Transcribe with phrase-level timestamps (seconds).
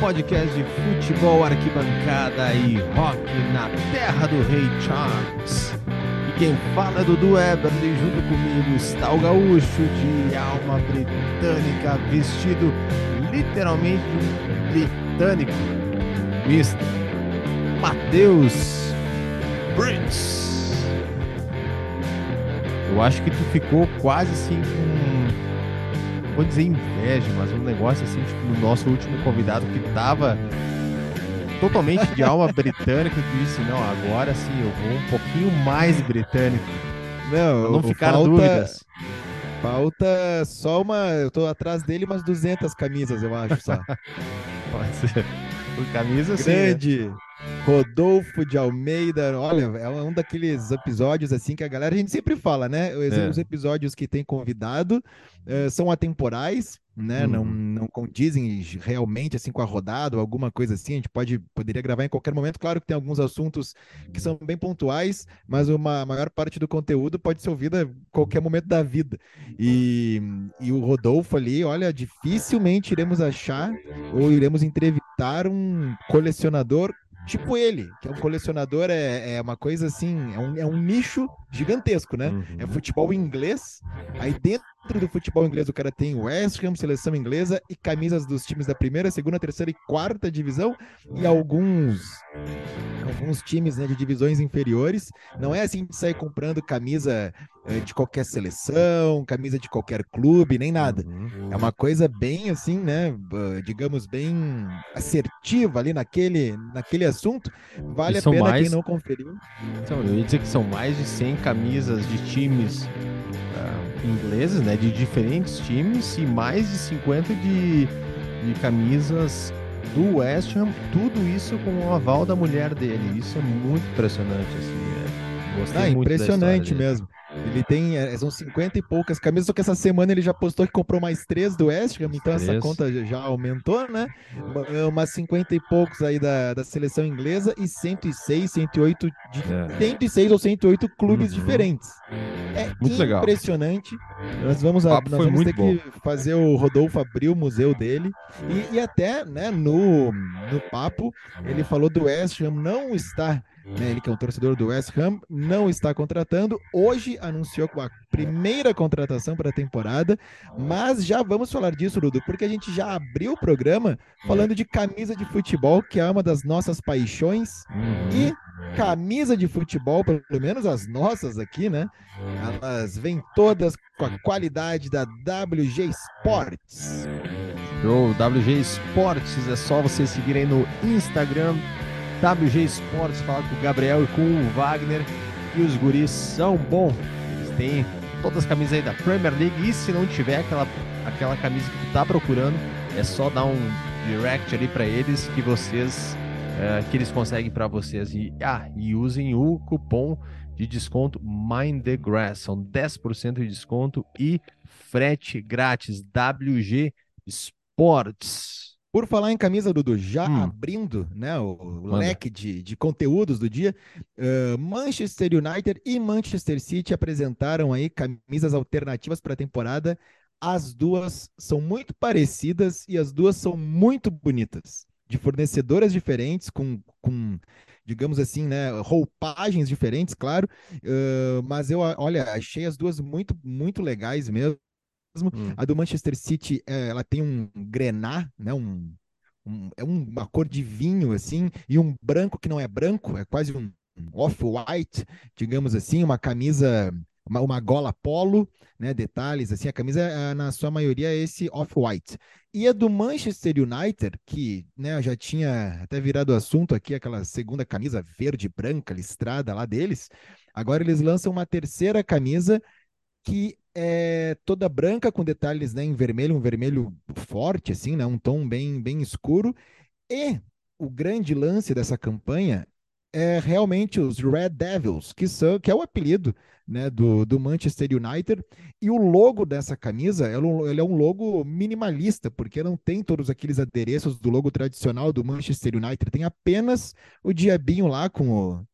[0.00, 3.18] podcast de futebol, arquibancada e rock
[3.52, 5.74] na terra do Rei Charles.
[6.28, 12.72] E quem fala é Dudu Eberly, junto comigo está o gaúcho de alma britânica, vestido
[13.32, 14.02] literalmente
[14.72, 15.52] de britânico,
[16.46, 16.76] Mr.
[17.80, 18.92] Matheus
[19.76, 20.44] Brits.
[22.92, 25.53] Eu acho que tu ficou quase assim com.
[26.34, 30.36] Vou dizer inveja, mas um negócio assim, tipo, no nosso último convidado que tava
[31.60, 36.64] totalmente de alma britânica, tu disse, não, agora sim, eu vou um pouquinho mais britânico.
[37.30, 38.84] Não, não ficar falta, dúvidas.
[39.62, 41.08] Falta só uma.
[41.08, 43.78] Eu tô atrás dele umas 200 camisas, eu acho só.
[44.70, 45.24] Pode ser.
[45.74, 46.50] Por camisa, sim.
[46.50, 46.74] né?
[47.64, 49.38] Rodolfo de Almeida.
[49.40, 52.94] Olha, é um daqueles episódios assim que a galera, a gente sempre fala, né?
[52.94, 53.28] Os, É.
[53.28, 55.02] os episódios que tem convidado
[55.46, 57.26] eh, são atemporais, né?
[57.26, 57.50] Não, Uhum.
[57.80, 60.92] não condizem realmente assim com a rodada ou alguma coisa assim.
[60.92, 62.58] A gente pode, poderia gravar em qualquer momento.
[62.58, 63.74] Claro que tem alguns assuntos
[64.12, 67.90] que são bem pontuais, mas uma a maior parte do conteúdo pode ser ouvida em
[68.12, 69.18] qualquer momento da vida.
[69.58, 70.20] E,
[70.60, 73.72] e o Rodolfo ali, olha, dificilmente iremos achar
[74.12, 76.92] ou iremos entrevistar um colecionador
[77.26, 80.76] tipo ele, que é um colecionador, é, é uma coisa assim, é um, é um
[80.76, 82.28] nicho gigantesco, né?
[82.28, 82.44] Uhum.
[82.58, 83.80] É futebol inglês,
[84.18, 88.44] aí dentro do futebol inglês o cara tem West Ham, seleção inglesa e camisas dos
[88.44, 90.76] times da primeira, segunda, terceira e quarta divisão
[91.14, 92.00] e alguns
[93.14, 95.10] alguns times né, de divisões inferiores.
[95.38, 97.32] Não é assim de sair comprando camisa
[97.66, 101.04] eh, de qualquer seleção, camisa de qualquer clube, nem nada.
[101.06, 101.48] Uhum.
[101.50, 103.10] É uma coisa bem assim, né?
[103.10, 104.34] uh, Digamos, bem
[104.94, 107.50] assertiva ali naquele, naquele assunto.
[107.94, 109.34] Vale a pena mais- quem não conferiu.
[109.82, 112.88] Então, eu ia dizer que são mais de 100 camisas de times
[113.56, 114.76] ah, ingleses, né?
[114.76, 119.52] De diferentes times, e mais de 50 de, de camisas
[119.92, 123.18] do West Ham, tudo isso com o aval da mulher dele.
[123.18, 124.72] Isso é muito impressionante, assim.
[124.72, 125.10] né?
[125.56, 127.08] Gostei Ah, muito impressionante história dele.
[127.46, 130.64] Ele tem, eh, são 50 e poucas camisas, só que essa semana ele já postou
[130.66, 134.06] que comprou mais três do West Ham, então essa conta já- aumentou, né?
[134.72, 139.78] É Umas 50 e poucos aí da, da seleção inglesa e 106, 108, de, É.
[139.78, 141.38] 106 ou 108 clubes Uhum.
[141.40, 141.88] diferentes.
[142.54, 143.22] É Muito legal.
[143.22, 143.96] impressionante.
[144.44, 148.10] Nós vamos, nós vamos ter que fazer o Rodolfo abrir o museu dele.
[148.48, 151.12] E, e até né, no, no papo,
[151.44, 154.96] ele falou do West Ham não está, né, ele que é um torcedor do West
[154.96, 156.58] Ham, não está contratando.
[156.72, 160.18] Hoje anunciou a primeira contratação para a temporada,
[160.58, 164.64] mas já vamos falar disso, Dudu, porque a gente já abriu o programa falando de
[164.64, 167.64] camisa de futebol, que é uma das nossas paixões.
[167.70, 168.10] Uhum.
[168.12, 168.44] E
[168.76, 171.88] camisa de futebol, pelo menos as nossas aqui, né?
[172.60, 177.06] Elas vêm todas com a qualidade da WG Sports.
[177.82, 181.54] Show, WG Esportes, é só você seguir aí no Instagram,
[182.22, 185.02] WG Esportes, falar com o Gabriel e com o Wagner.
[185.56, 186.94] E os guris são bons.
[187.38, 187.86] Eles têm
[188.22, 189.68] todas as camisas aí da Premier League.
[189.68, 190.66] E se não tiver aquela,
[191.06, 192.56] aquela camisa que tu tá procurando,
[192.96, 193.56] é só dar um
[194.06, 196.16] direct ali para eles que vocês.
[196.58, 198.14] é, que eles conseguem para vocês.
[198.14, 200.16] E, ah, e usem o cupom
[200.54, 202.40] de desconto Mind the Grass.
[202.40, 206.00] São 10% de desconto e frete grátis.
[206.00, 206.92] WG
[207.26, 208.73] Sports.
[208.94, 210.44] Por falar em camisa, Dudu, já Hum.
[210.44, 213.74] abrindo né, o, leque de, de conteúdos do dia,
[214.16, 219.98] eh, Manchester United e Manchester City apresentaram aí camisas alternativas para a temporada.
[220.40, 226.80] As duas são muito parecidas e as duas são muito bonitas, de fornecedoras diferentes, com,
[227.02, 227.36] com
[227.84, 230.48] digamos assim, né, roupagens diferentes, claro.
[230.84, 234.56] eh, mas eu, olha, achei as duas muito, muito legais mesmo.
[235.22, 235.54] Hum.
[235.56, 238.52] A do Manchester City, eh, ela tem um grená, né?
[238.52, 238.92] Um,
[239.46, 243.16] um- é um- uma cor de vinho, assim, e um branco que não é branco,
[243.16, 243.70] é quase um
[244.12, 245.04] off-white,
[245.36, 246.92] digamos assim, uma camisa,
[247.28, 248.92] uma, uma gola polo, né?
[248.92, 252.18] Detalhes, assim, a camisa, eh, na sua maioria, é esse off-white.
[252.52, 257.64] E a do Manchester United, que né, já tinha até virado assunto aqui, aquela segunda
[257.64, 260.08] camisa verde branca listrada lá deles,
[260.52, 262.60] agora eles lançam uma terceira camisa
[263.24, 268.18] que é toda branca com detalhes né, em vermelho, um vermelho forte, assim, né, um
[268.18, 269.54] tom bem, bem escuro.
[270.10, 270.40] E
[270.78, 272.66] o grande lance dessa campanha
[273.12, 276.34] é realmente os Red Devils, que são, que é o apelido
[276.66, 278.42] né, do, do Manchester United.
[278.82, 283.02] E o logo dessa camisa, ela é ele é um logo minimalista, porque não tem
[283.02, 286.10] todos aqueles adereços do logo tradicional do Manchester United.
[286.10, 288.66] Tem apenas o diabinho lá com o,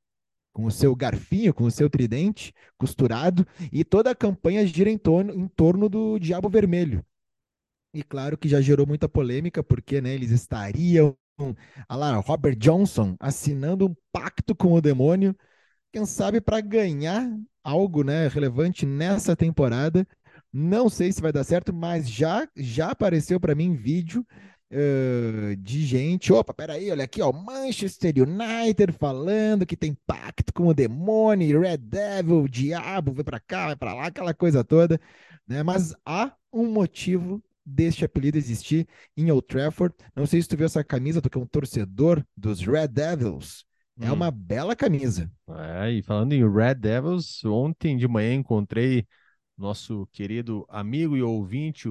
[0.61, 4.99] com o seu garfinho, com o seu tridente costurado, e toda a campanha gira em
[4.99, 7.03] torno, em torno do Diabo Vermelho.
[7.95, 11.17] E claro que já gerou muita polêmica, porque né, eles estariam,
[11.89, 15.35] a lá, Robert Johnson assinando um pacto com o demônio,
[15.91, 17.27] quem sabe para ganhar
[17.65, 20.07] algo né, relevante nessa temporada.
[20.53, 24.27] Não sei se vai dar certo, mas já já apareceu para mim vídeo
[24.73, 26.33] uh, de gente.
[26.33, 31.79] Opa, peraí, olha aqui, ó, Manchester United falando que tem pacto com o demônio, Red
[31.79, 35.01] Devil, o diabo, vai para cá, vai para lá, aquela coisa toda.
[35.47, 35.63] Né?
[35.63, 39.95] Mas há um motivo deste apelido existir em Old Trafford.
[40.15, 43.65] Não sei se tu viu essa camisa, tu que é um torcedor dos Red Devils.
[44.01, 44.15] É hum.
[44.15, 45.31] uma bela camisa.
[45.49, 49.07] É, e falando em Red Devils, ontem de manhã encontrei
[49.57, 51.89] nosso querido amigo e ouvinte,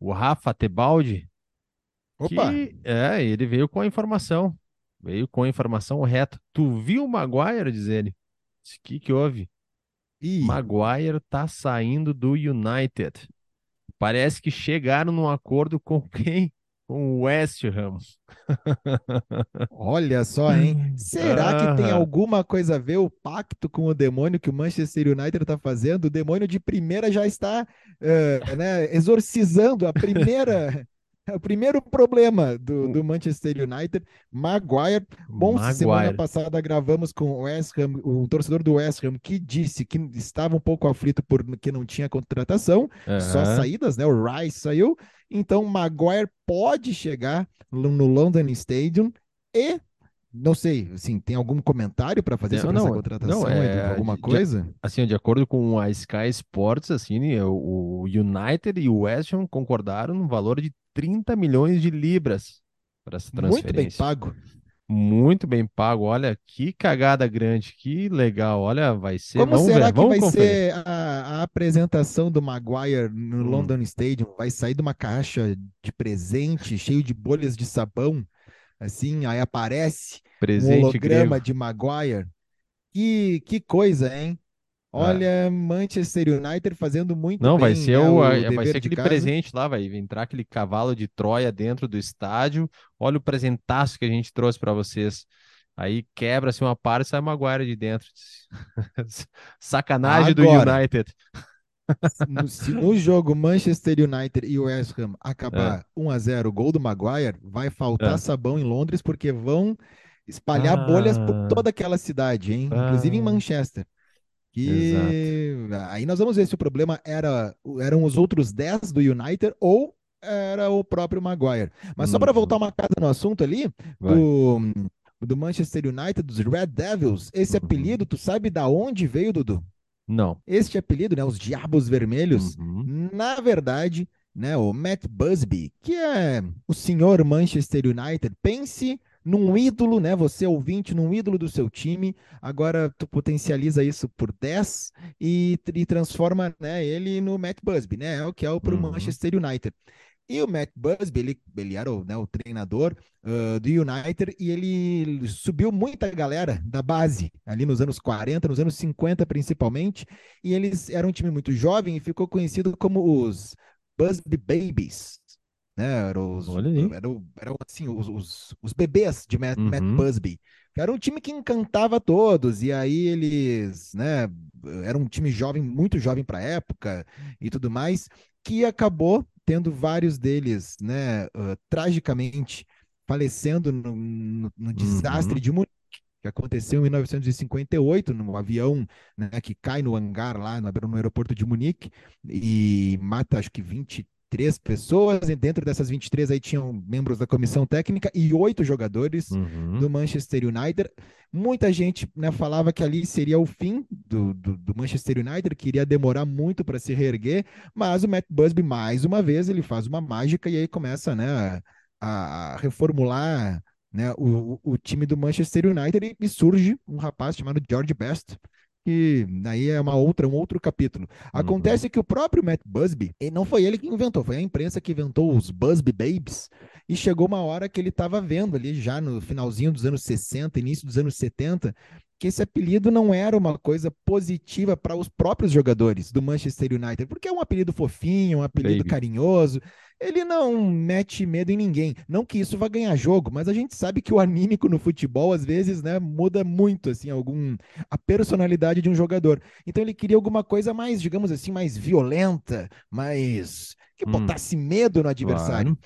[0.00, 1.28] o Rafa Tebaldi.
[2.18, 2.52] Opa!
[2.52, 4.56] Que, é, ele veio com a informação.
[5.02, 6.40] Veio com a informação reta.
[6.52, 8.10] Tu viu o Maguire, diz ele?
[8.10, 8.14] O
[8.82, 9.48] que, que houve?
[10.20, 10.40] Ih.
[10.40, 13.28] Maguire tá saindo do United.
[13.98, 16.52] Parece que chegaram num acordo com quem?
[16.86, 17.96] Com o West Ham.
[19.70, 20.94] Olha só, hein?
[20.96, 25.08] Será que tem alguma coisa a ver o pacto com o demônio que o Manchester
[25.08, 26.06] United está fazendo?
[26.06, 27.66] O demônio de primeira já está
[28.02, 30.86] uh, né, exorcizando a primeira
[31.32, 35.06] o primeiro problema do, do Manchester United, Maguire.
[35.28, 35.74] Bom, Maguire.
[35.74, 39.98] semana passada gravamos com o West Ham, o torcedor do West Ham, que disse que
[40.14, 43.20] estava um pouco aflito porque não tinha contratação, uhum.
[43.20, 44.04] só saídas, né?
[44.04, 44.96] O Rice saiu.
[45.30, 49.12] Então, Maguire pode chegar no London Stadium
[49.54, 49.80] e
[50.36, 53.40] não sei, assim, tem algum comentário para fazer sobre não, essa contratação?
[53.42, 54.62] Não, é, alguma coisa?
[54.62, 59.32] De, assim, de acordo com a Sky Sports, assim, o, o United e o West
[59.32, 62.62] Ham concordaram no valor de 30 milhões de libras
[63.04, 63.72] para essa transferência.
[63.72, 64.34] Muito bem pago.
[64.88, 66.04] Muito bem pago.
[66.04, 68.60] Olha que cagada grande, que legal.
[68.60, 69.38] Olha, vai ser.
[69.38, 70.46] Como Vamos será ver, que vai conferir.
[70.46, 73.50] ser a, a, apresentação do Maguire no hum.
[73.50, 74.34] London Stadium?
[74.36, 78.24] Vai sair de uma caixa de presente cheio de bolhas de sabão
[78.78, 81.44] assim, aí aparece Presente um holograma grego.
[81.44, 82.26] de Maguire.
[82.92, 84.38] Que, que coisa, hein?
[84.96, 85.50] Olha, é.
[85.50, 89.08] Manchester United fazendo muito Não, bem, vai ser, né, o, o vai ser aquele casa.
[89.08, 92.70] presente lá, vai entrar aquele cavalo de Troia dentro do estádio.
[92.96, 95.26] Olha o presentaço que a gente trouxe para vocês.
[95.76, 98.06] Aí quebra-se uma parte e sai Maguire de dentro.
[99.58, 101.12] Sacanagem Agora, do United.
[102.48, 105.84] Se no jogo Manchester United e West Ham acabar é.
[105.96, 108.18] 1 a 0 gol do Maguire, vai faltar é.
[108.18, 109.76] sabão em Londres porque vão
[110.24, 110.86] espalhar ah.
[110.86, 112.68] bolhas por toda aquela cidade, hein?
[112.72, 112.86] Ah.
[112.86, 113.24] Inclusive em ah.
[113.24, 113.86] Manchester.
[114.54, 115.90] Que Exato.
[115.90, 119.92] aí nós vamos ver se o problema era eram os outros 10 do United ou
[120.22, 121.72] era o próprio Maguire.
[121.96, 122.36] Mas só para uhum.
[122.36, 123.68] voltar uma casa no assunto ali
[124.00, 124.60] do,
[125.20, 127.62] do Manchester United, dos Red Devils, esse uhum.
[127.64, 129.60] apelido, tu sabe da onde veio, Dudu?
[130.06, 130.38] Não.
[130.46, 133.10] Este apelido, né, os Diabos Vermelhos, uhum.
[133.12, 139.98] na verdade, né, o Matt Busby, que é o senhor Manchester United, pense num ídolo,
[139.98, 145.58] né, você ouvinte, num ídolo do seu time, agora tu potencializa isso por 10 e,
[145.74, 148.92] e transforma, né, ele no Matt Busby, né, é o que é o pro uhum.
[148.92, 149.74] Manchester United.
[150.26, 154.50] E o Matt Busby, ele, ele era o, né, o treinador uh, do United e
[154.50, 160.06] ele subiu muita galera da base, ali nos anos 40, nos anos 50 principalmente,
[160.42, 163.54] e eles eram um time muito jovem e ficou conhecido como os
[163.98, 165.20] Busby Babies.
[165.76, 166.46] Né, eram, os,
[166.92, 169.70] eram, eram assim, os, os, os, bebês de Matt, uhum.
[169.70, 170.40] Matt Busby.
[170.76, 174.28] Era um time que encantava todos, e aí eles, né,
[174.84, 177.04] era um time jovem, muito jovem para a época
[177.40, 178.08] e tudo mais,
[178.42, 182.64] que acabou tendo vários deles, né, uh, tragicamente
[183.06, 185.40] falecendo no, no, no desastre uhum.
[185.40, 185.72] de Munique,
[186.22, 191.34] que aconteceu em 1958, num avião né, que cai no hangar lá no, no aeroporto
[191.34, 191.90] de Munique
[192.26, 197.26] e mata acho que 20 23 pessoas, e dentro dessas 23 aí tinham membros da
[197.26, 199.78] comissão técnica e oito jogadores uhum.
[199.78, 200.90] do Manchester United.
[201.32, 205.68] Muita gente né, falava que ali seria o fim do, do, do Manchester United, que
[205.68, 209.86] iria demorar muito para se reerguer, mas o Matt Busby, mais uma vez, ele faz
[209.86, 211.60] uma mágica e aí começa né,
[212.00, 213.62] a, a reformular
[213.92, 218.36] né, o, o, time do Manchester United e, e surge um rapaz chamado George Best,
[218.84, 221.08] que aí é uma outra, um outro capítulo.
[221.10, 221.40] Uhum.
[221.40, 221.90] Acontece uhum.
[221.90, 225.34] que o próprio Matt Busby, não foi ele que inventou, foi a imprensa que inventou
[225.34, 226.50] os Busby Babes,
[226.88, 230.60] e chegou uma hora que ele estava vendo ali já no finalzinho dos anos 60,
[230.60, 231.74] início dos anos 70,
[232.18, 237.06] que esse apelido não era uma coisa positiva para os próprios jogadores do Manchester United,
[237.06, 238.84] porque é um apelido fofinho, um apelido Baby.
[238.84, 239.60] carinhoso,
[240.00, 241.94] ele não mete medo em ninguém.
[242.08, 245.32] Não que isso vá ganhar jogo, mas a gente sabe que o anímico no futebol
[245.32, 247.56] às vezes, né, muda muito assim algum
[247.90, 249.40] a personalidade de um jogador.
[249.66, 254.10] Então ele queria alguma coisa mais, digamos assim, mais violenta, mais que Hum.
[254.10, 255.76] botasse medo no adversário.
[255.76, 255.78] Claro.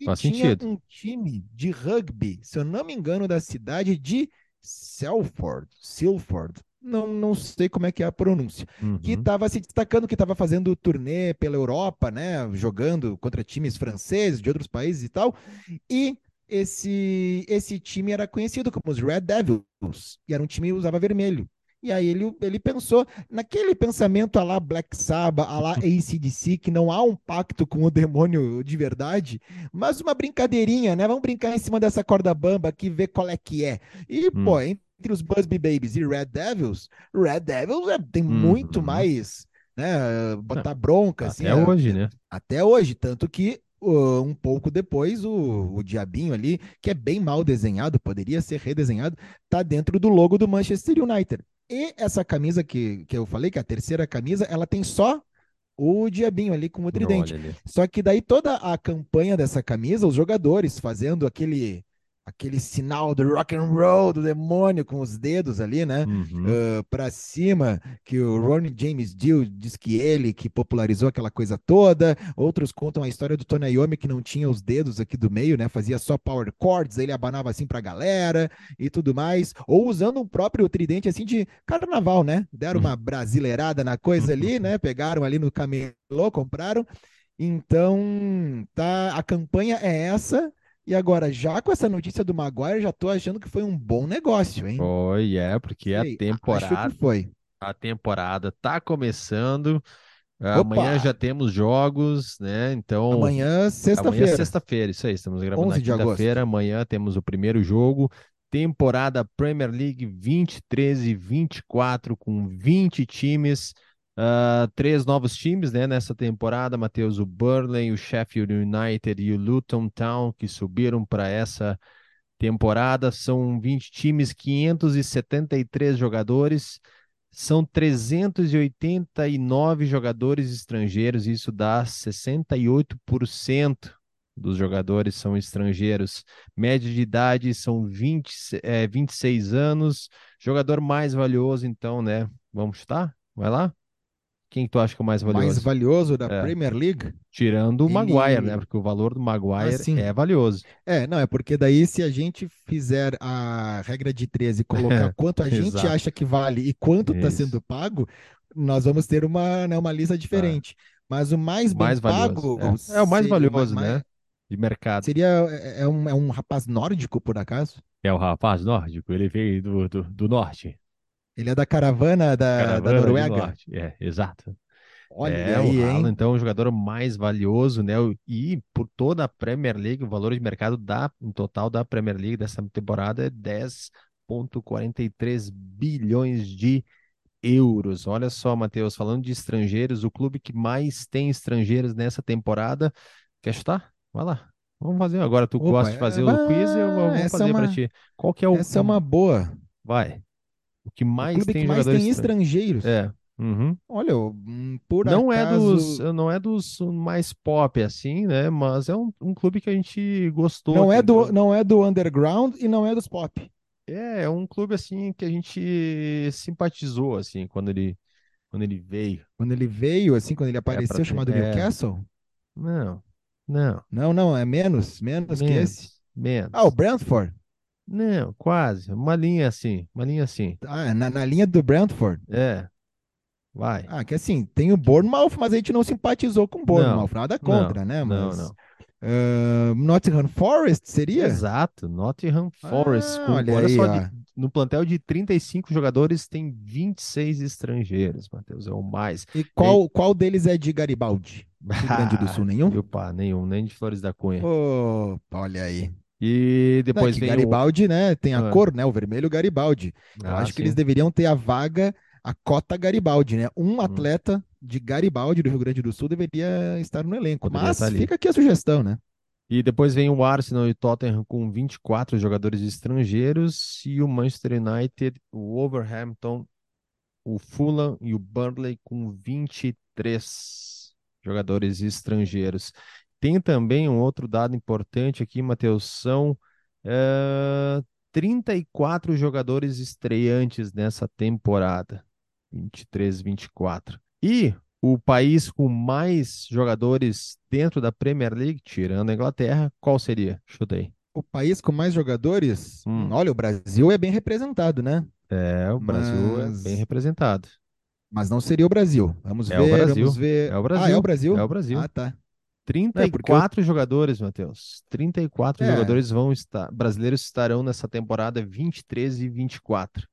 [0.00, 0.60] E Faz tinha sentido.
[0.60, 4.28] um time de rugby, se eu não me engano, da cidade de
[4.62, 8.66] Selford, Silford, não, não sei como é que é a pronúncia,
[9.00, 9.18] que Uhum.
[9.18, 14.48] estava se destacando, que estava fazendo turnê pela Europa, né, jogando contra times franceses de
[14.50, 15.34] outros países e tal,
[15.90, 19.64] e esse, esse time era conhecido como os Red Devils,
[20.28, 21.48] e era um time que usava vermelho.
[21.82, 26.70] E aí ele, ele pensou naquele pensamento a lá Black Sabbath, a lá AC/DC, que
[26.70, 29.40] não há um pacto com o demônio de verdade,
[29.72, 31.08] mas uma brincadeirinha, né?
[31.08, 33.80] Vamos brincar em cima dessa corda bamba aqui, ver qual é que é.
[34.08, 34.44] E, Hum.
[34.44, 38.84] pô, entre os Busby Babies e Red Devils, Red Devils é- tem muito Uhum.
[38.86, 39.44] mais,
[39.76, 40.36] né?
[40.36, 41.46] Botar bronca, assim.
[41.46, 42.08] Até é- hoje, né?
[42.30, 47.42] até hoje, tanto que um pouco depois o, o diabinho ali, que é bem mal
[47.42, 49.16] desenhado, poderia ser redesenhado,
[49.48, 51.42] tá dentro do logo do Manchester United.
[51.72, 55.22] E essa camisa que, que eu falei, que é a terceira camisa, ela tem só
[55.74, 57.34] o diabinho ali com o tridente.
[57.64, 61.82] Só que daí toda a campanha dessa camisa, os jogadores fazendo aquele
[62.24, 66.04] aquele sinal do rock and roll do demônio com os dedos ali, né?
[66.04, 66.44] Uhum.
[66.44, 71.58] uh, para cima, que o Ronnie James Dio diz que ele que popularizou aquela coisa
[71.58, 72.16] toda.
[72.36, 75.58] Outros contam a história do Tony Iommi que não tinha os dedos aqui do meio,
[75.58, 75.68] né?
[75.68, 80.26] Fazia só power chords, ele abanava assim pra galera e tudo mais, ou usando um
[80.26, 82.46] próprio tridente assim de carnaval, né?
[82.52, 84.78] Deram uma brasileirada na coisa ali, né?
[84.78, 86.86] Pegaram ali no camelô, compraram.
[87.38, 90.52] Então, tá, a campanha é essa.
[90.86, 94.06] E agora, já com essa notícia do Maguire, já tô achando que foi um bom
[94.06, 94.76] negócio, hein?
[94.76, 97.30] Foi, é, porque a Sei, temporada, Acho que foi.
[97.60, 99.82] a temporada tá começando.
[100.40, 100.98] Amanhã Opa!
[100.98, 102.72] já temos jogos, né?
[102.72, 104.36] Então, Amanhã, Amanhã é sexta-feira.
[104.36, 106.42] sexta-feira, isso aí, estamos gravando 11 na quinta-feira.
[106.42, 108.10] Amanhã temos o primeiro jogo,
[108.50, 113.72] temporada Premier League 23 e 24, com 20 times,
[114.16, 119.38] ah, três novos times né, nessa temporada: Matheus, o Burnley, o Sheffield United e o
[119.38, 121.78] Luton Town, que subiram para essa
[122.38, 123.10] temporada.
[123.10, 126.80] São 20 times, 573 jogadores.
[127.30, 133.96] São 389 jogadores estrangeiros, isso dá 68%
[134.36, 136.24] dos jogadores são estrangeiros.
[136.56, 140.08] Média de idade são 20, é, 26 anos.
[140.38, 142.28] Jogador mais valioso, então, né?
[142.52, 143.14] Vamos chutar?
[143.34, 143.74] Vai lá?
[144.52, 145.46] Quem tu acha que é o mais valioso?
[145.46, 146.42] Mais valioso da É.
[146.42, 147.14] Premier League?
[147.30, 148.56] Tirando o Ele- Maguire, né?
[148.58, 149.98] Porque o valor do Maguire Ah, sim.
[149.98, 150.62] é valioso.
[150.84, 155.10] É, não, é porque daí se a gente fizer a regra de 13 e colocar
[155.16, 158.06] quanto a gente acha que vale e quanto está sendo pago,
[158.54, 160.76] nós vamos ter uma, né, uma lista diferente.
[161.08, 162.92] Mas o mais mais pago valioso.
[162.92, 164.02] É, É o mais valioso, mais- né?
[164.50, 165.02] De mercado.
[165.06, 167.82] Seria é, é um, é um rapaz nórdico, por acaso?
[168.02, 170.78] É o rapaz nórdico, ele veio do, do, do norte.
[171.36, 173.54] Ele é da caravana da, da Caravana de Noruega.
[173.72, 174.56] É, exato.
[175.14, 177.94] Olha é, aí, o Haaland, então, o jogador mais valioso, né?
[178.26, 182.16] E por toda a Premier League, o valor de mercado da, no total da Premier
[182.16, 186.82] League dessa temporada é 10,43 bilhões de
[187.42, 188.06] euros.
[188.06, 192.90] Olha só, Matheus, falando de estrangeiros, o clube que mais tem estrangeiros nessa temporada.
[193.42, 193.92] Quer chutar?
[194.12, 194.48] Vai lá.
[194.80, 195.46] Vamos fazer agora.
[195.46, 197.90] Tu Opa, gosta de fazer é, o quiz, eu vou, é fazer para uma- ti.
[198.16, 198.56] Qual que é o.
[198.56, 199.52] Essa é uma boa.
[199.84, 200.22] Vai.
[200.84, 202.84] O que O mais clube tem que mais tem estra- estrangeiros.
[202.84, 203.12] É.
[203.38, 203.76] Uhum.
[203.88, 205.74] Olha, hum, por Não é acaso...
[205.74, 208.50] dos, não é dos mais pop assim, né?
[208.50, 210.74] Mas é um, um clube que a gente gostou.
[210.74, 213.50] Não que é do, entrou- não é do underground e não é dos pop.
[213.88, 217.96] É, é um clube assim que a gente simpatizou assim quando ele
[218.50, 219.24] quando ele veio.
[219.36, 221.40] Quando ele veio, assim, quando ele apareceu, ter- chamado é.
[221.40, 222.04] Newcastle?
[222.54, 223.02] Não,
[223.48, 225.90] não, Não, não, é menos, menos que menos, esse.
[226.14, 226.50] menos.
[226.52, 227.32] Ah, o Brentford.
[227.86, 230.56] Não, quase, uma linha assim, uma linha assim.
[230.66, 232.22] Ah, na, na linha do Brentford.
[232.28, 232.66] É,
[233.54, 233.84] vai.
[233.88, 237.10] Ah, que assim, tem o Bournemouth, mas a gente não simpatizou com o Bournemouth.
[237.12, 238.04] Nada contra, né?
[238.04, 238.56] Não, Mas, não.
[239.02, 241.26] ah, Nottingham Forest seria?
[241.26, 243.18] Exato, Nottingham Forest.
[243.20, 248.28] Ah, com- olha olha aí, só, de- no plantel de 35 jogadores, tem 26 estrangeiros,
[248.32, 249.26] Matheus, é o mais.
[249.34, 251.46] E qual, qual deles é de Garibaldi?
[251.70, 252.76] Rio Grande do Sul, nenhum?
[252.78, 254.42] Opa, nenhum, nem de Flores da Cunha.
[254.44, 255.92] Ô, olha aí.
[256.24, 257.36] E Não, é depois que vem o...
[257.36, 258.14] Garibaldi, né?
[258.14, 258.50] Tem a Ah.
[258.50, 258.84] cor, né?
[258.84, 259.92] O vermelho Garibaldi.
[260.22, 260.62] Eu Ah, acho que sim.
[260.62, 263.48] eles deveriam ter a vaga, a cota Garibaldi, né?
[263.56, 263.80] Um Hum.
[263.80, 267.50] atleta de Garibaldi do Rio Grande do Sul deveria estar no elenco.
[267.50, 268.98] Poderia Mas fica aqui a sugestão, né?
[269.50, 274.52] E depois vem o Arsenal e o Tottenham com 24 jogadores estrangeiros e o Manchester
[274.52, 276.46] United, o Wolverhampton,
[277.24, 280.92] o Fulham e o Burnley com 23
[281.24, 282.72] jogadores estrangeiros.
[283.22, 286.36] Tem também um outro dado importante aqui, Matheus, são
[286.84, 292.04] eh, 34 jogadores estreantes nessa temporada,
[292.52, 294.00] 23, 24.
[294.20, 300.42] E o país com mais jogadores dentro da Premier League, tirando a Inglaterra, qual seria?
[300.44, 300.92] Chutei.
[301.14, 302.82] O país com mais jogadores?
[302.88, 303.08] Hum.
[303.12, 305.06] Olha, o Brasil é bem representado, né?
[305.30, 307.48] É, o Brasil Mas- é bem representado.
[308.10, 309.14] Mas não seria o Brasil.
[309.22, 310.04] Vamos É o ver, Brasil.
[310.06, 310.50] vamos ver.
[310.50, 310.94] É o Ah, Brasil.
[310.94, 311.38] é o Brasil?
[311.38, 311.78] É o Brasil.
[311.78, 312.14] Ah, tá.
[312.64, 314.82] 34 jogadores, Matheus.
[314.88, 315.66] 34 É.
[315.66, 320.06] jogadores vão estar, brasileiros estarão nessa temporada 23 e 24.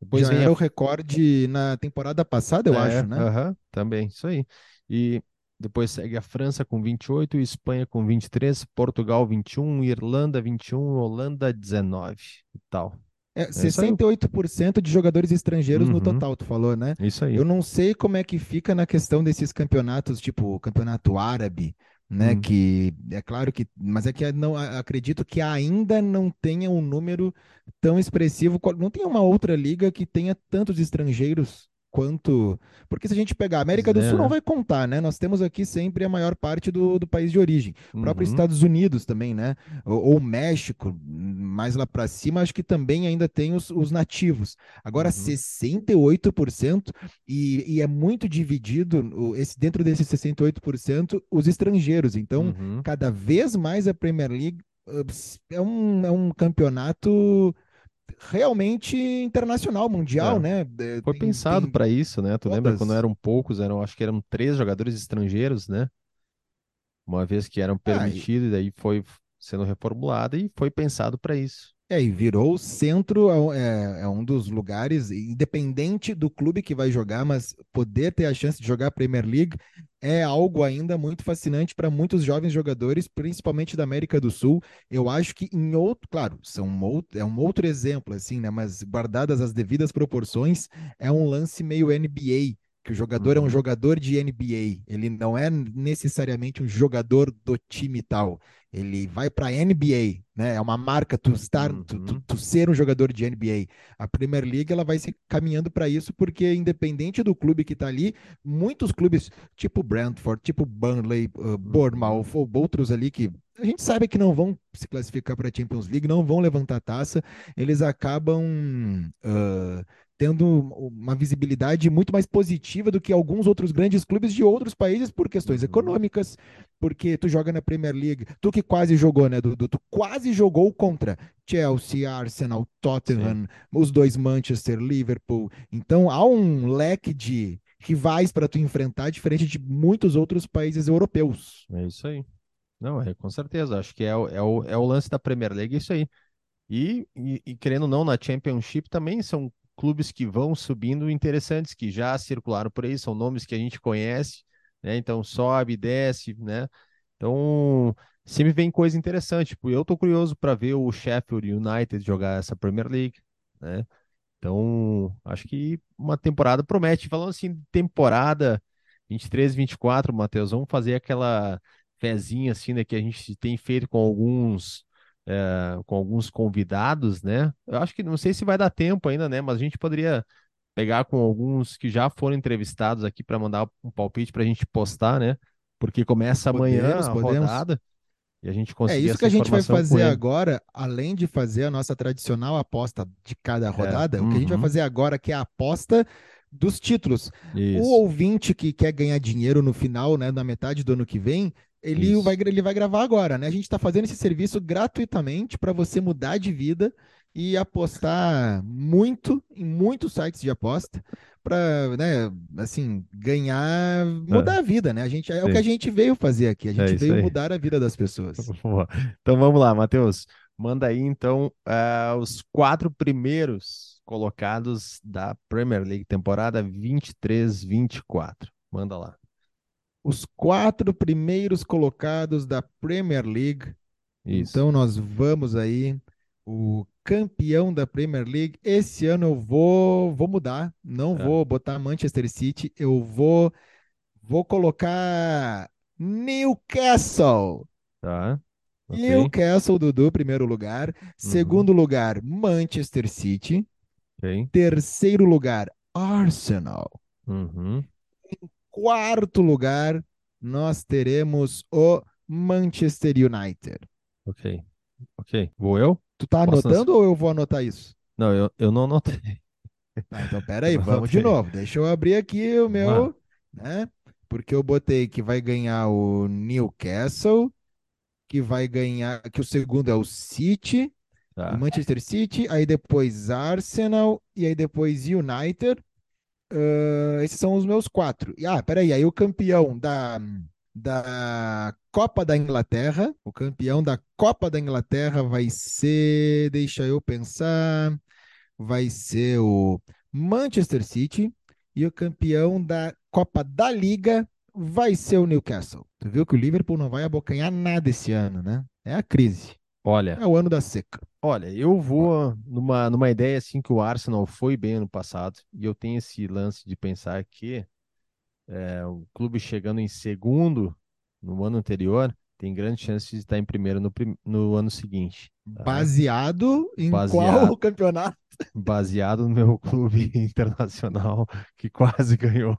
[0.00, 3.26] Depois Já vem era a o recorde na temporada passada, eu É, acho, né?
[3.28, 4.46] aham, também, isso aí.
[4.88, 5.22] E
[5.58, 12.22] depois segue a França com 28, Espanha com 23, Portugal 21, Irlanda 21, Holanda 19
[12.54, 12.98] e tal.
[13.34, 13.96] É, isso aí.
[14.12, 16.00] 68% de jogadores estrangeiros no Uhum.
[16.00, 16.94] total, tu falou, né?
[16.98, 17.34] Isso aí.
[17.34, 21.74] Eu não sei como é que fica na questão desses campeonatos, tipo o campeonato árabe,
[22.08, 22.34] né?
[22.34, 22.40] Hum.
[22.40, 26.80] Que é claro que, mas é que não a- acredito que ainda não tenha um
[26.80, 27.34] número
[27.80, 28.60] tão expressivo.
[28.78, 32.58] Não tem uma outra liga que tenha tantos estrangeiros quanto.
[32.88, 35.00] Porque se a gente pegar a América do é, Sul, não vai contar, né?
[35.00, 37.74] Nós temos aqui sempre a maior parte do, do país de origem.
[37.92, 38.30] O próprio Uhum.
[38.32, 39.54] Estados Unidos também, né?
[39.84, 40.96] Ou, ou México,
[41.54, 44.56] mais lá para cima, acho que também ainda tem os, os nativos.
[44.82, 45.12] Agora, Uhum.
[45.12, 46.92] 68%,
[47.26, 52.16] e, e é muito dividido esse, dentro desses 68%, os estrangeiros.
[52.16, 52.82] Então, Uhum.
[52.82, 54.58] cada vez mais a Premier League
[54.88, 55.04] uh,
[55.50, 57.54] é um, é um campeonato
[58.30, 60.40] realmente internacional, mundial, É.
[60.40, 60.60] né?
[60.78, 62.36] É, Foi tem- pensado tem- para isso, né?
[62.38, 62.78] Tu lembra todas.
[62.78, 65.88] quando eram poucos, eram, acho que eram três jogadores estrangeiros, né?
[67.06, 69.04] Uma vez que eram Ah, permitidos, e daí foi
[69.44, 71.74] sendo reformulado e foi pensado para isso.
[71.90, 76.62] É, e virou o centro, é, um- é- é um dos lugares, independente do clube
[76.62, 79.56] que vai jogar, mas poder ter a chance de jogar a Premier League
[80.00, 84.62] é algo ainda muito fascinante para muitos jovens jogadores, principalmente da América do Sul.
[84.90, 88.48] Eu acho que em outro, claro, são outro, é um outro exemplo, assim, né?
[88.50, 90.68] Mas guardadas as devidas proporções,
[90.98, 92.64] é um lance meio NBA.
[92.84, 93.48] Que o jogador é um Uhum.
[93.48, 98.38] jogador de NBA, ele não é necessariamente um jogador do time tal
[98.74, 100.54] ele vai para a NBA, né?
[100.56, 102.20] É uma marca tu estar, tu, tu- Uhum.
[102.26, 103.66] tu ser um jogador de NBA.
[103.98, 107.86] A Premier League ela vai se caminhando para isso porque independente do clube que está
[107.86, 113.82] ali, muitos clubes tipo Brentford, tipo Burnley, uh, Bournemouth ou outros ali que a gente
[113.82, 117.22] sabe que não vão se classificar para a Champions League, não vão levantar taça,
[117.56, 118.42] eles acabam
[119.24, 119.84] uh,
[120.24, 120.46] tendo
[120.78, 125.28] uma visibilidade muito mais positiva do que alguns outros grandes clubes de outros países por
[125.28, 125.66] questões Uhum.
[125.66, 126.36] econômicas,
[126.80, 129.68] porque tu joga na Premier League, tu que quase jogou, né, Dudu?
[129.68, 135.50] Tu quase jogou contra Chelsea, Arsenal, Tottenham, os dois Manchester, Liverpool.
[135.70, 141.66] Então há um leque de rivais para tu enfrentar, diferente de muitos outros países europeus.
[141.72, 142.24] É isso aí.
[142.80, 143.78] Não, é com certeza.
[143.78, 146.06] Acho que é, o- é, o, é o lance da Premier League, é isso aí.
[146.68, 151.74] E, e, e querendo ou não, na Championship também são clubes que vão subindo interessantes,
[151.74, 154.44] que já circularam por aí, são nomes que a gente conhece,
[154.82, 154.96] né?
[154.96, 156.68] Então sobe, desce, né?
[157.16, 159.48] Então sempre vem coisa interessante.
[159.50, 163.20] Tipo, eu tô curioso para ver o Sheffield United jogar essa Premier League,
[163.60, 163.86] né?
[164.38, 167.08] Então, acho que uma temporada promete.
[167.08, 168.62] Falando assim, temporada
[169.08, 171.60] 23, 24, Matheus, vamos fazer aquela
[171.98, 174.84] fezinha assim, né, que a gente tem feito com alguns
[175.26, 177.52] eh, com alguns convidados, né?
[177.66, 179.40] Eu acho que não sei se vai dar tempo ainda, né?
[179.40, 180.24] Mas a gente poderia
[180.74, 184.66] pegar com alguns que já foram entrevistados aqui para mandar um palpite para a gente
[184.66, 185.36] postar, né?
[185.78, 187.38] Porque começa amanhã Podemos, a podemos.
[187.50, 187.80] rodada
[188.44, 191.64] e a gente É conseguir isso que a gente vai fazer agora, além de fazer
[191.64, 194.62] a nossa tradicional aposta de cada rodada, o que a gente vai uhum.
[194.62, 196.06] fazer agora que é a aposta
[196.52, 197.30] dos títulos.
[197.54, 197.82] O Isso.
[197.82, 202.12] ouvinte que quer ganhar dinheiro no final, né, na metade do ano que vem, ele
[202.12, 202.22] Isso.
[202.22, 203.46] vai, ele vai gravar agora, né?
[203.46, 206.94] A gente está fazendo esse serviço gratuitamente para você mudar de vida
[207.34, 211.04] e apostar muito em muitos sites de aposta
[211.42, 215.02] para, né, assim, ganhar, mudar a vida, né?
[215.02, 215.52] A gente é o Sim.
[215.52, 216.68] que a gente veio fazer aqui.
[216.68, 217.22] A É gente isso veio aí.
[217.22, 218.54] mudar a vida das pessoas.
[219.20, 220.26] Então vamos lá, Matheus.
[220.56, 228.48] Manda aí então ah, os quatro primeiros colocados da Premier League temporada 23-24.
[228.70, 229.16] Manda lá.
[230.04, 233.74] Os quatro primeiros colocados da Premier League
[234.24, 234.50] Isso.
[234.50, 235.98] Então nós vamos aí,
[236.46, 238.58] o campeão da Premier League.
[238.62, 241.24] Esse ano eu vou, vou mudar, não É.
[241.24, 243.52] vou botar Manchester City, eu vou,
[244.22, 247.66] vou colocar Newcastle.
[248.00, 248.40] Tá.
[248.88, 249.00] Ok.
[249.00, 250.94] Newcastle, Dudu, primeiro lugar.
[251.16, 253.66] Segundo lugar, Manchester City.
[254.18, 254.48] Ok.
[254.52, 256.90] Terceiro lugar, Arsenal.
[257.26, 257.82] Uhum.
[258.74, 260.04] Quarto lugar,
[260.40, 263.78] nós teremos o Manchester United.
[264.26, 264.64] Ok.
[265.16, 265.50] Ok.
[265.56, 266.00] Vou eu?
[266.18, 267.94] Tu tá Posso anotando ou eu vou anotar isso?
[268.18, 269.40] Não, eu, eu não anotei.
[270.10, 271.50] Ah, então pera aí, Eu vamos de novo.
[271.50, 273.14] Deixa eu abrir aqui o meu.
[273.52, 273.88] né?
[274.28, 277.52] Porque eu botei que vai ganhar o Newcastle,
[278.28, 280.92] que vai ganhar, que o segundo é o City,
[281.36, 281.52] Tá.
[281.54, 285.80] o Manchester City, aí depois Arsenal e aí depois United.
[286.54, 288.32] Ah, esses são os meus quatro.
[288.38, 290.20] E, ah, peraí, aí o campeão da,
[290.74, 297.98] da Copa da Inglaterra, o campeão da Copa da Inglaterra vai ser, deixa eu pensar,
[298.56, 299.80] vai ser o
[300.12, 301.32] Manchester City
[301.74, 305.84] e o campeão da Copa da Liga vai ser o Newcastle.
[305.98, 308.64] Tu viu que o Liverpool não vai abocanhar nada esse ano, né?
[308.84, 309.56] É a crise.
[309.84, 311.00] Olha, É o ano da seca.
[311.22, 315.64] olha, eu vou numa, numa ideia assim que o Arsenal foi bem ano passado, e
[315.64, 317.66] eu tenho esse lance de pensar que
[318.48, 320.76] é, o clube chegando em segundo
[321.22, 325.32] no ano anterior tem grande chance de estar em primeiro no, prim- no ano seguinte.
[325.54, 325.72] tá?
[325.74, 327.00] Baseado em Baseado.
[327.00, 328.16] qual campeonato?
[328.54, 332.56] Baseado no meu clube internacional que quase ganhou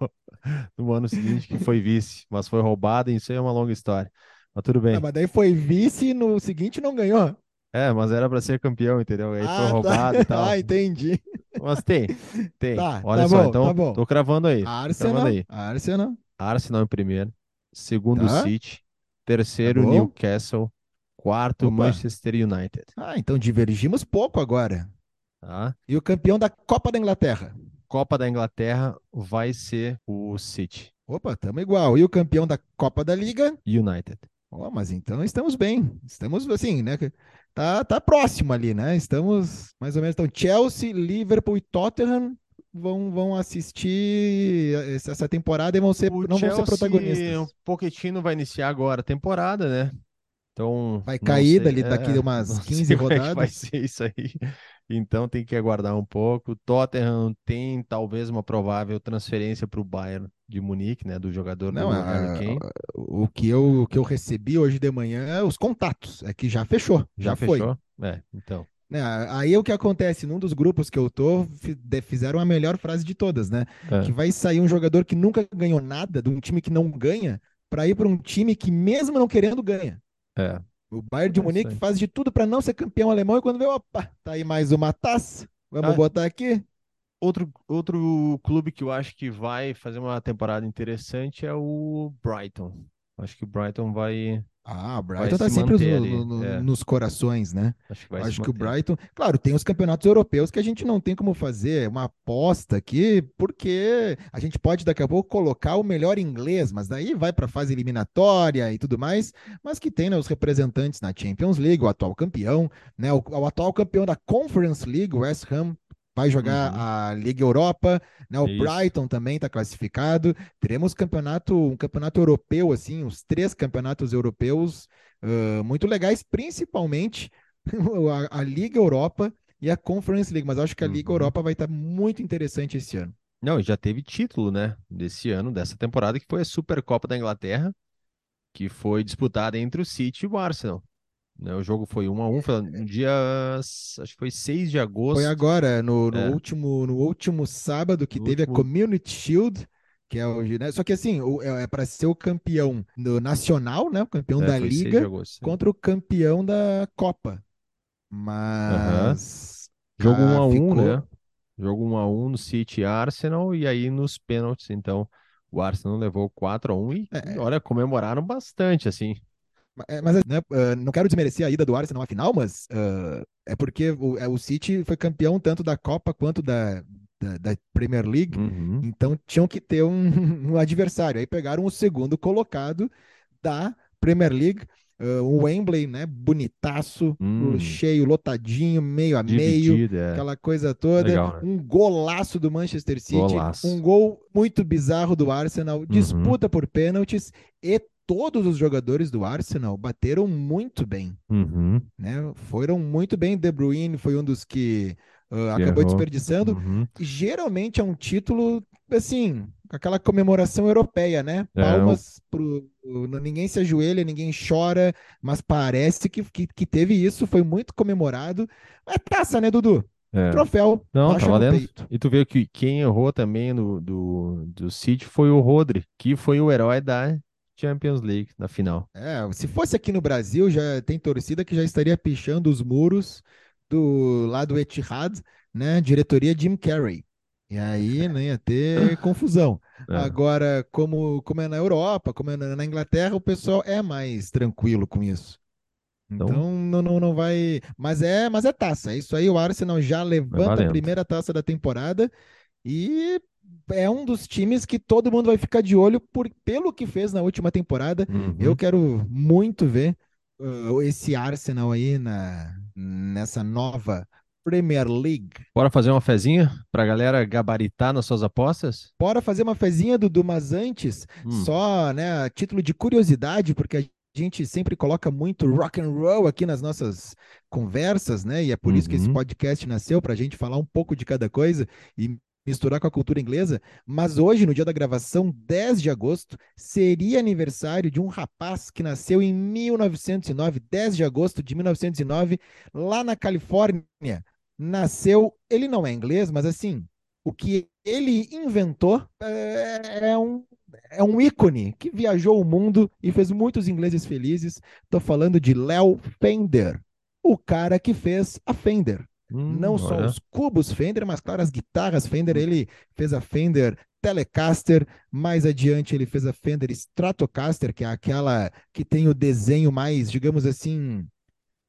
[0.78, 3.72] no ano seguinte, que foi vice, mas foi roubado, e isso aí é uma longa
[3.74, 4.12] história.
[4.56, 4.96] Mas tudo bem.
[4.96, 7.36] Ah, mas daí foi vice e no seguinte não ganhou.
[7.74, 9.34] É, mas era para ser campeão, entendeu?
[9.34, 9.68] Aí foi Ah, tá.
[9.70, 10.46] roubado e tal.
[10.46, 11.20] Ah, entendi.
[11.62, 12.08] Mas tem,
[12.58, 12.78] tem.
[12.78, 13.94] Tá, Olha tá só, bom, então tá bom.
[13.94, 14.60] tô cravando aí.
[14.60, 15.46] tô cravando Arsenal, aí.
[15.50, 16.14] Arsenal.
[16.40, 17.34] Arsenal em primeiro,
[17.74, 18.44] segundo Tá.
[18.44, 18.82] City,
[19.26, 19.90] terceiro Tá.
[19.90, 20.72] Newcastle,
[21.18, 21.76] quarto Opa.
[21.76, 24.88] Manchester United, Ah, então divergimos pouco agora.
[25.42, 25.76] tá?
[25.88, 27.54] E o campeão da Copa da Inglaterra?
[27.90, 31.98] Copa da Inglaterra vai ser o City Opa, tamo igual.
[31.98, 33.56] E o campeão da Copa da Liga?
[33.68, 34.18] United.
[34.58, 36.00] Ó, mas então estamos bem.
[36.06, 36.98] Estamos assim, né?
[37.54, 38.96] Tá, tá próximo ali, né?
[38.96, 40.14] Estamos mais ou menos.
[40.14, 42.36] Então, Chelsea, Liverpool e Tottenham
[42.74, 44.76] vão, vão assistir
[45.08, 47.54] essa temporada e vão ser, O não vão ser Chelsea, o protagonistas.
[47.64, 49.92] Pochettino vai iniciar agora a temporada, né?
[50.54, 53.48] Então, Vai cair sei- dali daqui é, umas não 15 sei como é que vai
[53.48, 53.54] rodadas.
[53.54, 54.34] ser isso aí.
[54.90, 56.56] Então tem que aguardar um pouco.
[56.58, 61.18] Tottenham tem talvez uma provável transferência para o Bayern de Munique, né?
[61.18, 62.38] Do jogador Não, do a-.
[62.94, 66.64] O que eu, o que eu recebi hoje de manhã, os contatos, é que já
[66.66, 67.60] fechou, já, Já foi.
[67.60, 67.78] fechou?
[68.02, 68.66] É, então.
[68.88, 71.48] Né, Aí o que acontece, num dos grupos que eu tô,
[72.04, 73.66] fizeram a melhor frase de todas, né?
[73.90, 74.04] É.
[74.04, 77.42] Que vai sair um jogador que nunca ganhou nada, de um time que não ganha,
[77.70, 80.00] para ir para um time que mesmo não querendo ganha.
[80.38, 80.62] É.
[80.96, 83.60] O Bayern de É Munique faz de tudo para não ser campeão alemão e quando
[83.60, 85.94] vê, opa, tá aí mais uma taça, vamos Ah.
[85.96, 86.64] botar aqui.
[87.20, 92.86] Outro, outro clube que eu acho que vai fazer uma temporada interessante é o Brighton.
[93.18, 94.44] Acho que o Brighton vai.
[94.68, 96.60] Ah, o Brighton tá se sempre manter no- no- é.
[96.60, 97.76] nos corações, né?
[97.88, 98.54] Acho que vai Acho que o.
[98.54, 102.78] Brighton, claro, tem os campeonatos europeus que a gente não tem como fazer uma aposta
[102.78, 107.32] aqui, porque a gente pode daqui a pouco colocar o melhor inglês, mas daí vai
[107.32, 109.32] para a fase eliminatória e tudo mais,
[109.64, 113.46] mas que tem né, os representantes na Champions League, o atual campeão, né, o, o
[113.46, 115.78] atual campeão da Conference League, o West Ham
[116.16, 116.80] vai jogar Uhum.
[117.10, 118.58] a Liga Europa, né, o Isso.
[118.58, 120.36] Brighton também está classificado.
[120.60, 124.88] Teremos campeonato, um campeonato europeu assim, os três campeonatos europeus
[125.22, 127.30] ah, muito legais, principalmente
[128.32, 131.16] a, a Liga Europa e a Conference League, mas acho que a Liga Uhum.
[131.16, 133.14] Europa vai estar muito interessante esse ano.
[133.42, 134.76] Não, e já teve título, né?
[134.90, 137.74] Desse ano, dessa temporada, que foi a Supercopa da Inglaterra,
[138.54, 140.84] que foi disputada entre o City e o Arsenal.
[141.38, 143.12] Né, o jogo foi 1 a 1 foi no dia,
[143.60, 145.16] acho que foi 6 de agosto.
[145.16, 146.30] Foi agora, no, no É.
[146.30, 149.68] último, no último sábado, que No teve último- a Community Shield,
[150.08, 150.42] que é o.
[150.42, 150.72] Né?
[150.72, 154.02] Só que assim, o- é, para ser o campeão do nacional, né?
[154.04, 157.44] O campeão É, da foi 6 de Liga agosto, contra o campeão da Copa.
[158.10, 159.70] Mas.
[160.00, 161.04] Jogo ah, 1 a 1, ficou- né?
[161.58, 165.08] Jogo 1 a 1 no City Arsenal e aí nos pênaltis, então
[165.52, 167.38] o Arsenal levou 4 a 1 e É.
[167.40, 169.16] olha, comemoraram bastante assim.
[169.88, 173.24] É, Mas né, ah, não quero desmerecer a ida do Arsenal à final, mas ah,
[173.46, 176.82] é porque o, é, o City foi campeão tanto da Copa quanto da,
[177.22, 178.82] da, da Premier League, Uhum.
[178.84, 179.92] então tinham que ter um,
[180.54, 181.20] um adversário.
[181.20, 182.90] Aí pegaram o segundo colocado
[183.44, 184.62] da Premier League,
[184.98, 186.06] ah, o Wembley, né?
[186.06, 187.60] Bonitaço, Hum.
[187.60, 189.76] cheio, lotadinho, meio a meio.
[189.76, 190.14] Dividido, é.
[190.14, 191.40] Aquela coisa toda, Legal, né?
[191.44, 193.68] um golaço do Manchester City, Golaço.
[193.68, 195.86] um gol muito bizarro do Arsenal, Uhum.
[195.86, 201.82] disputa por pênaltis e todos os jogadores do Arsenal bateram muito bem, Uhum.
[201.98, 202.32] né?
[202.36, 203.38] Foram muito bem.
[203.38, 204.96] De Bruyne foi um dos que
[205.30, 205.86] Que acabou errou.
[205.86, 206.54] desperdiçando.
[206.54, 206.88] Uhum.
[207.00, 211.48] Geralmente é um título assim, aquela comemoração europeia, né?
[211.56, 216.94] É, Palmas pro no- ninguém se ajoelha, ninguém chora, mas parece que, que, que teve
[216.94, 218.48] isso, foi muito comemorado.
[218.88, 219.84] É taça, né, Dudu?
[220.14, 220.30] É.
[220.30, 220.86] Troféu.
[220.94, 221.68] Não, tá valendo.
[221.90, 226.16] E tu vê que quem errou também no, do, do City foi o Rodri, que
[226.16, 227.18] foi o herói da
[227.56, 228.90] Champions League na final.
[228.94, 233.24] É, se fosse aqui no Brasil, já tem torcida que já estaria pichando os muros
[233.70, 235.20] do lado do Etihad,
[235.54, 235.80] né?
[235.82, 237.06] Diretoria Jim Carrey.
[237.50, 239.60] E aí, né, ia ter confusão.
[239.90, 239.96] É.
[239.98, 244.88] Agora, como, como é na Europa, como é na Inglaterra, o pessoal é mais tranquilo
[244.88, 245.40] com isso.
[246.10, 247.62] Então, então não, não, não vai.
[247.78, 248.94] Mas é, mas é taça.
[248.94, 252.12] É isso aí, o Arsenal já levanta a primeira taça da temporada
[252.64, 253.20] e
[253.72, 257.12] é um dos times que todo mundo vai ficar de olho por, pelo que fez
[257.12, 258.06] na última temporada.
[258.10, 258.36] Uhum.
[258.40, 259.98] Eu quero muito ver
[260.40, 264.08] uh, esse Arsenal aí na, nessa nova
[264.44, 265.32] Premier League.
[265.56, 268.92] Bora fazer uma fezinha pra galera gabaritar nas suas apostas?
[269.00, 271.32] Bora fazer uma fezinha, Dudu, mas antes, hum.
[271.44, 273.84] só, né, a título de curiosidade, porque a
[274.16, 277.16] gente sempre coloca muito rock and roll aqui nas nossas
[277.50, 278.44] conversas, né?
[278.44, 278.78] E é por uhum.
[278.78, 279.14] isso que esse uhum.
[279.14, 282.92] podcast nasceu para a gente falar um pouco de cada coisa e misturar com a
[282.92, 283.62] cultura inglesa.
[283.86, 288.84] Mas hoje, no dia da gravação, 10 de agosto, seria aniversário de um rapaz que
[288.84, 292.40] nasceu em 1909, 10 de agosto de 1909,
[292.74, 294.24] lá na Califórnia.
[294.58, 296.86] Nasceu, ele não é inglês, mas assim,
[297.24, 300.46] o que ele inventou é, é um
[300.92, 304.62] é um ícone que viajou o mundo e fez muitos ingleses felizes.
[304.84, 306.82] Estou falando de Léo Fender,
[307.24, 309.06] o cara que fez a Fender.
[309.32, 310.06] Hum, Não só olha.
[310.06, 312.38] os cubos Fender, mas claro, as guitarras Fender.
[312.38, 318.52] Ele fez a Fender Telecaster, mais adiante ele fez a Fender Stratocaster, que é aquela
[318.72, 321.08] que tem o desenho mais, digamos assim,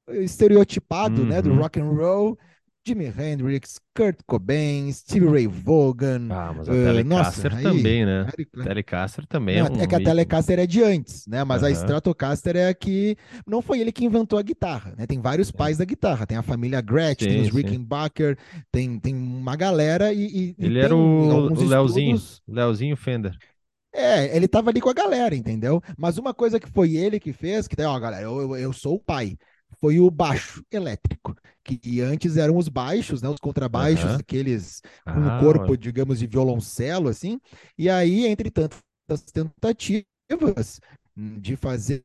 [0.08, 1.28] estereotipado, uhum.
[1.28, 1.58] né, do uhum.
[1.58, 2.38] rock and roll.
[2.86, 6.28] Jimi Hendrix, Kurt Cobain, Stevie Ray Vaughan.
[6.30, 8.28] Ah, mas a uh, Telecaster nossa, também, aí, né?
[8.62, 9.80] Telecaster também não, é um...
[9.80, 11.42] É que a Telecaster é de antes, né?
[11.42, 13.16] Mas a Stratocaster é a que...
[13.44, 15.04] Não foi ele que inventou a guitarra, né?
[15.04, 16.26] Tem vários pais da guitarra.
[16.26, 18.38] Tem a família Gretsch, tem os Rickenbacker,
[18.70, 20.54] tem, tem uma galera e...
[20.60, 22.42] e ele era o, o Leozinho, estudos...
[22.46, 23.36] Leozinho Fender.
[23.92, 25.82] É, ele tava ali com a galera, entendeu?
[25.98, 28.72] Mas uma coisa que foi ele que fez, que daí, ó, galera, eu, eu, eu
[28.72, 29.36] sou o pai
[29.78, 34.16] foi o baixo elétrico, que antes eram os baixos, né, os contrabaixos, uhum.
[34.16, 35.76] aqueles com ah, um corpo, ué.
[35.76, 37.40] digamos, de violoncelo, assim.
[37.76, 38.82] E aí, entre tantas
[39.32, 40.80] tentativas
[41.16, 42.02] de fazer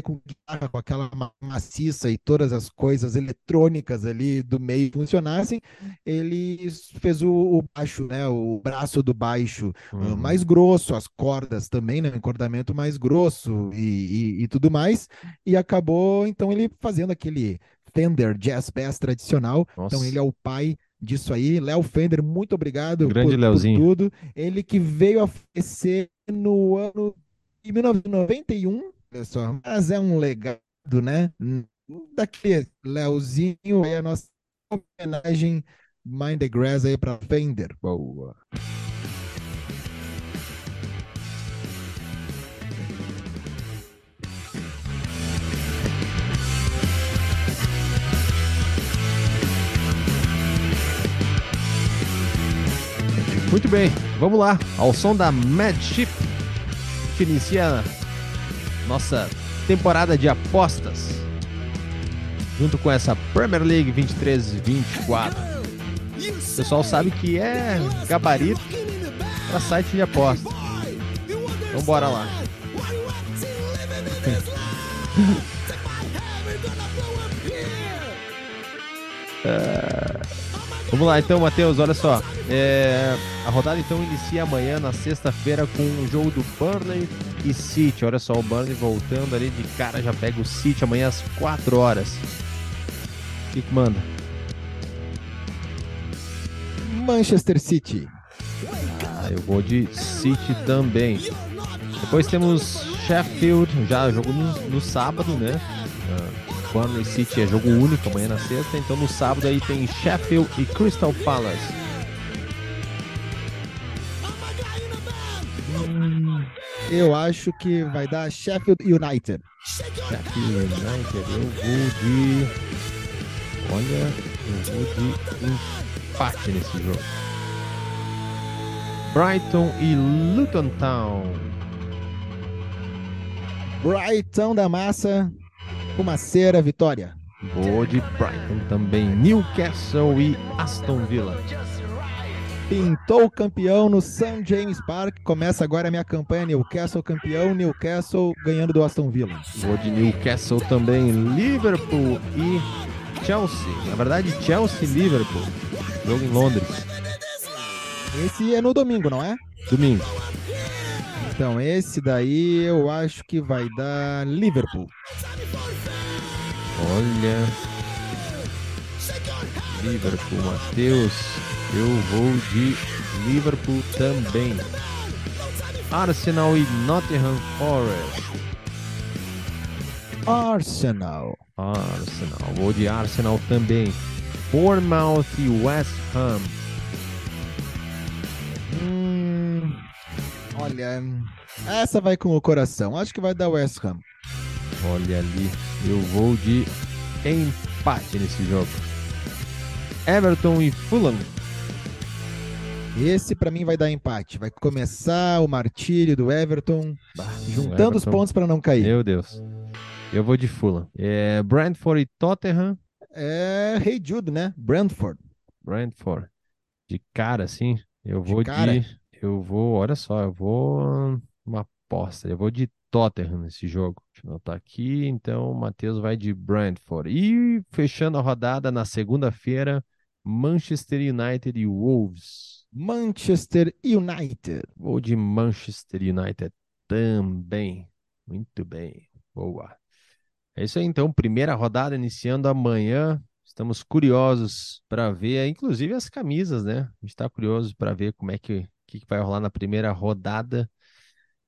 [0.00, 5.60] com guitarra, com aquela maciça e todas as coisas eletrônicas ali do meio funcionassem,
[6.06, 10.14] ele fez o, o baixo, né, o braço do baixo uhum.
[10.14, 13.78] uh, mais grosso, as cordas também, né, encordamento mais grosso e,
[14.38, 15.08] e, e, tudo mais,
[15.44, 17.58] e acabou então ele fazendo aquele
[17.92, 19.94] Fender Jazz Bass tradicional, Nossa.
[19.94, 24.12] então ele é o pai disso aí, Léo Fender, muito obrigado Grande por, por tudo,
[24.34, 27.14] ele que veio a falecer no ano
[27.62, 29.60] de 1991, pessoal.
[29.64, 30.60] Mas é um legado,
[31.02, 31.30] né?
[32.16, 34.26] Daquele Leozinho é a nossa
[34.98, 35.62] homenagem
[36.04, 37.76] Mind the Grass aí para Fender.
[37.80, 38.34] Boa.
[53.50, 56.08] Muito bem, vamos lá, ao som da Mad Ship,
[57.18, 57.84] que inicia
[58.86, 59.28] nossa
[59.66, 61.10] temporada de apostas,
[62.58, 65.52] junto com essa Premier League 23 24.
[66.18, 68.60] O pessoal sabe que é gabarito
[69.50, 70.48] para site de aposta.
[71.68, 72.28] Então bora lá.
[79.44, 80.36] uh,
[80.92, 82.22] vamos lá então, Matheus, olha só.
[82.48, 87.08] É, a rodada então inicia amanhã, na sexta-feira, com o jogo do Burnley
[87.44, 88.04] e City.
[88.04, 91.78] Olha só, o Burnley voltando ali de cara, já pega o City amanhã às 4
[91.78, 92.08] horas.
[93.48, 93.98] O que, que manda?
[96.92, 98.06] Manchester City.
[99.04, 101.18] Ah, eu vou de City também.
[102.02, 105.60] Depois temos Sheffield, já jogo no, no sábado, né?
[106.72, 110.64] Burnley City é jogo único amanhã na sexta, então no sábado aí tem Sheffield e
[110.64, 111.72] Crystal Palace.
[116.90, 119.42] Eu acho que vai dar Sheffield United.
[119.64, 122.46] Sheffield United, eu vou de.
[123.72, 124.12] Olha,
[124.46, 125.52] eu vou de
[126.12, 126.98] empate nesse jogo.
[129.14, 131.22] Brighton e Luton Town.
[133.82, 135.32] Brighton da massa,
[135.98, 137.14] uma cera vitória.
[137.54, 139.08] Vou de Brighton também.
[139.16, 141.36] Newcastle e Aston Villa
[142.72, 144.42] pintou campeão no St.
[144.46, 145.18] James Park.
[145.22, 149.38] Começa agora a minha campanha Newcastle campeão, Newcastle ganhando do Aston Villa.
[149.56, 153.68] Vou de Newcastle também, Liverpool e Chelsea.
[153.88, 155.42] Na verdade, Chelsea e Liverpool.
[156.06, 156.86] Jogo em Londres.
[158.24, 159.36] Esse é no domingo, não é?
[159.70, 160.04] Domingo.
[161.34, 164.86] Então, esse daí eu acho que vai dar Liverpool.
[166.90, 167.72] Olha.
[169.82, 171.12] Liverpool, Matheus.
[171.74, 172.76] Eu vou de
[173.26, 174.56] Liverpool também.
[175.90, 178.32] Arsenal e Nottingham Forest.
[180.26, 181.36] Arsenal.
[181.56, 182.54] Arsenal.
[182.54, 183.92] Vou de Arsenal também.
[184.50, 186.40] Bournemouth e West Ham.
[188.82, 189.72] Hum,
[190.58, 191.02] olha,
[191.66, 192.96] essa vai com o coração.
[192.96, 193.98] Acho que vai dar West Ham.
[194.84, 195.50] Olha ali,
[195.88, 196.64] eu vou de
[197.24, 198.68] empate nesse jogo.
[200.06, 201.14] Everton e Fulham.
[202.98, 204.38] Esse para mim vai dar empate.
[204.38, 207.96] Vai começar o martírio do Everton, bah, juntando Everton.
[207.96, 208.82] os pontos para não cair.
[208.82, 209.40] Meu Deus.
[210.12, 210.88] Eu vou de Fulham.
[210.98, 212.76] É Brentford e Tottenham.
[213.14, 214.52] É Rei hey Jude, né?
[214.56, 215.18] Brentford.
[215.64, 216.26] Brentford.
[216.88, 221.20] De cara, assim, eu vou de, de, Eu vou, olha só, eu vou.
[221.46, 222.28] Uma aposta.
[222.28, 224.02] Eu vou de Tottenham nesse jogo.
[224.12, 225.06] Deixa eu anotar aqui.
[225.06, 227.10] Então, o Matheus vai de Brentford.
[227.10, 229.82] E fechando a rodada na segunda-feira,
[230.22, 232.66] Manchester United e Wolves.
[232.70, 234.62] Manchester United.
[234.76, 236.52] Vou de Manchester United
[236.86, 237.88] também.
[238.26, 239.08] Muito bem.
[239.34, 239.74] Boa.
[240.54, 241.10] É isso aí, então.
[241.10, 243.22] Primeira rodada iniciando amanhã.
[243.42, 246.80] Estamos curiosos para ver, inclusive as camisas, né?
[246.80, 250.70] A gente está curioso para ver como é que, que vai rolar na primeira rodada.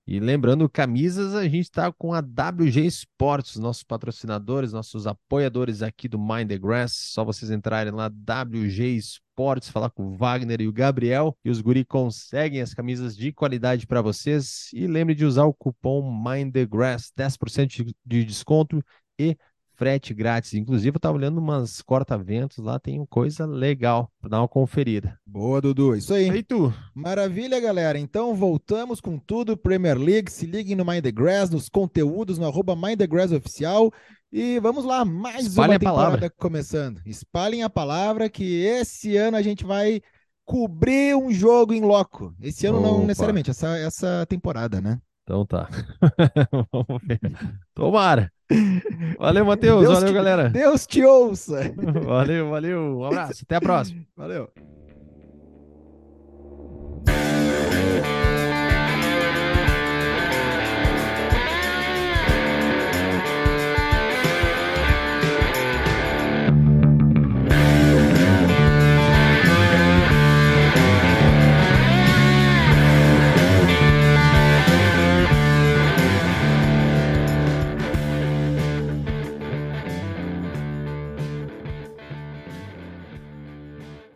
[0.06, 6.06] E lembrando, camisas, a gente está com a WG Sports, nossos patrocinadores, nossos apoiadores aqui
[6.06, 6.92] do Mind the Grass.
[6.92, 11.62] Só vocês entrarem lá, WG Sports, falar com o Wagner e o Gabriel, e os
[11.62, 14.68] guri conseguem as camisas de qualidade para vocês.
[14.74, 18.84] E lembre de usar o cupom Mind the Grass, 10% de desconto
[19.18, 19.38] e
[19.74, 20.54] frete grátis.
[20.54, 25.18] Inclusive, eu estava olhando umas corta-ventos lá, tem coisa legal para dar uma conferida.
[25.26, 25.94] Boa, Dudu.
[25.94, 26.30] Isso aí.
[26.30, 26.72] Feito.
[26.94, 27.98] Maravilha, galera.
[27.98, 29.56] Então, voltamos com tudo.
[29.56, 33.32] Premier League, se liguem no Mind the Grass, nos conteúdos, no arroba Mind the Grass
[33.32, 33.92] Oficial.
[34.32, 37.00] E vamos lá, mais Espalhem uma temporada começando.
[37.06, 40.00] Espalhem a palavra que esse ano a gente vai
[40.44, 42.34] cobrir um jogo em loco.
[42.40, 42.88] Esse ano Opa.
[42.88, 44.98] não necessariamente, essa, essa temporada, né?
[45.24, 45.68] Então tá.
[46.70, 47.18] Vamos ver.
[47.74, 48.30] Tomara.
[49.18, 49.86] Valeu, Matheus.
[49.86, 50.50] Valeu, te, galera.
[50.50, 51.72] Deus te ouça.
[52.04, 52.98] Valeu, valeu.
[52.98, 53.42] Um abraço.
[53.42, 54.02] Até a próxima.
[54.14, 54.50] Valeu.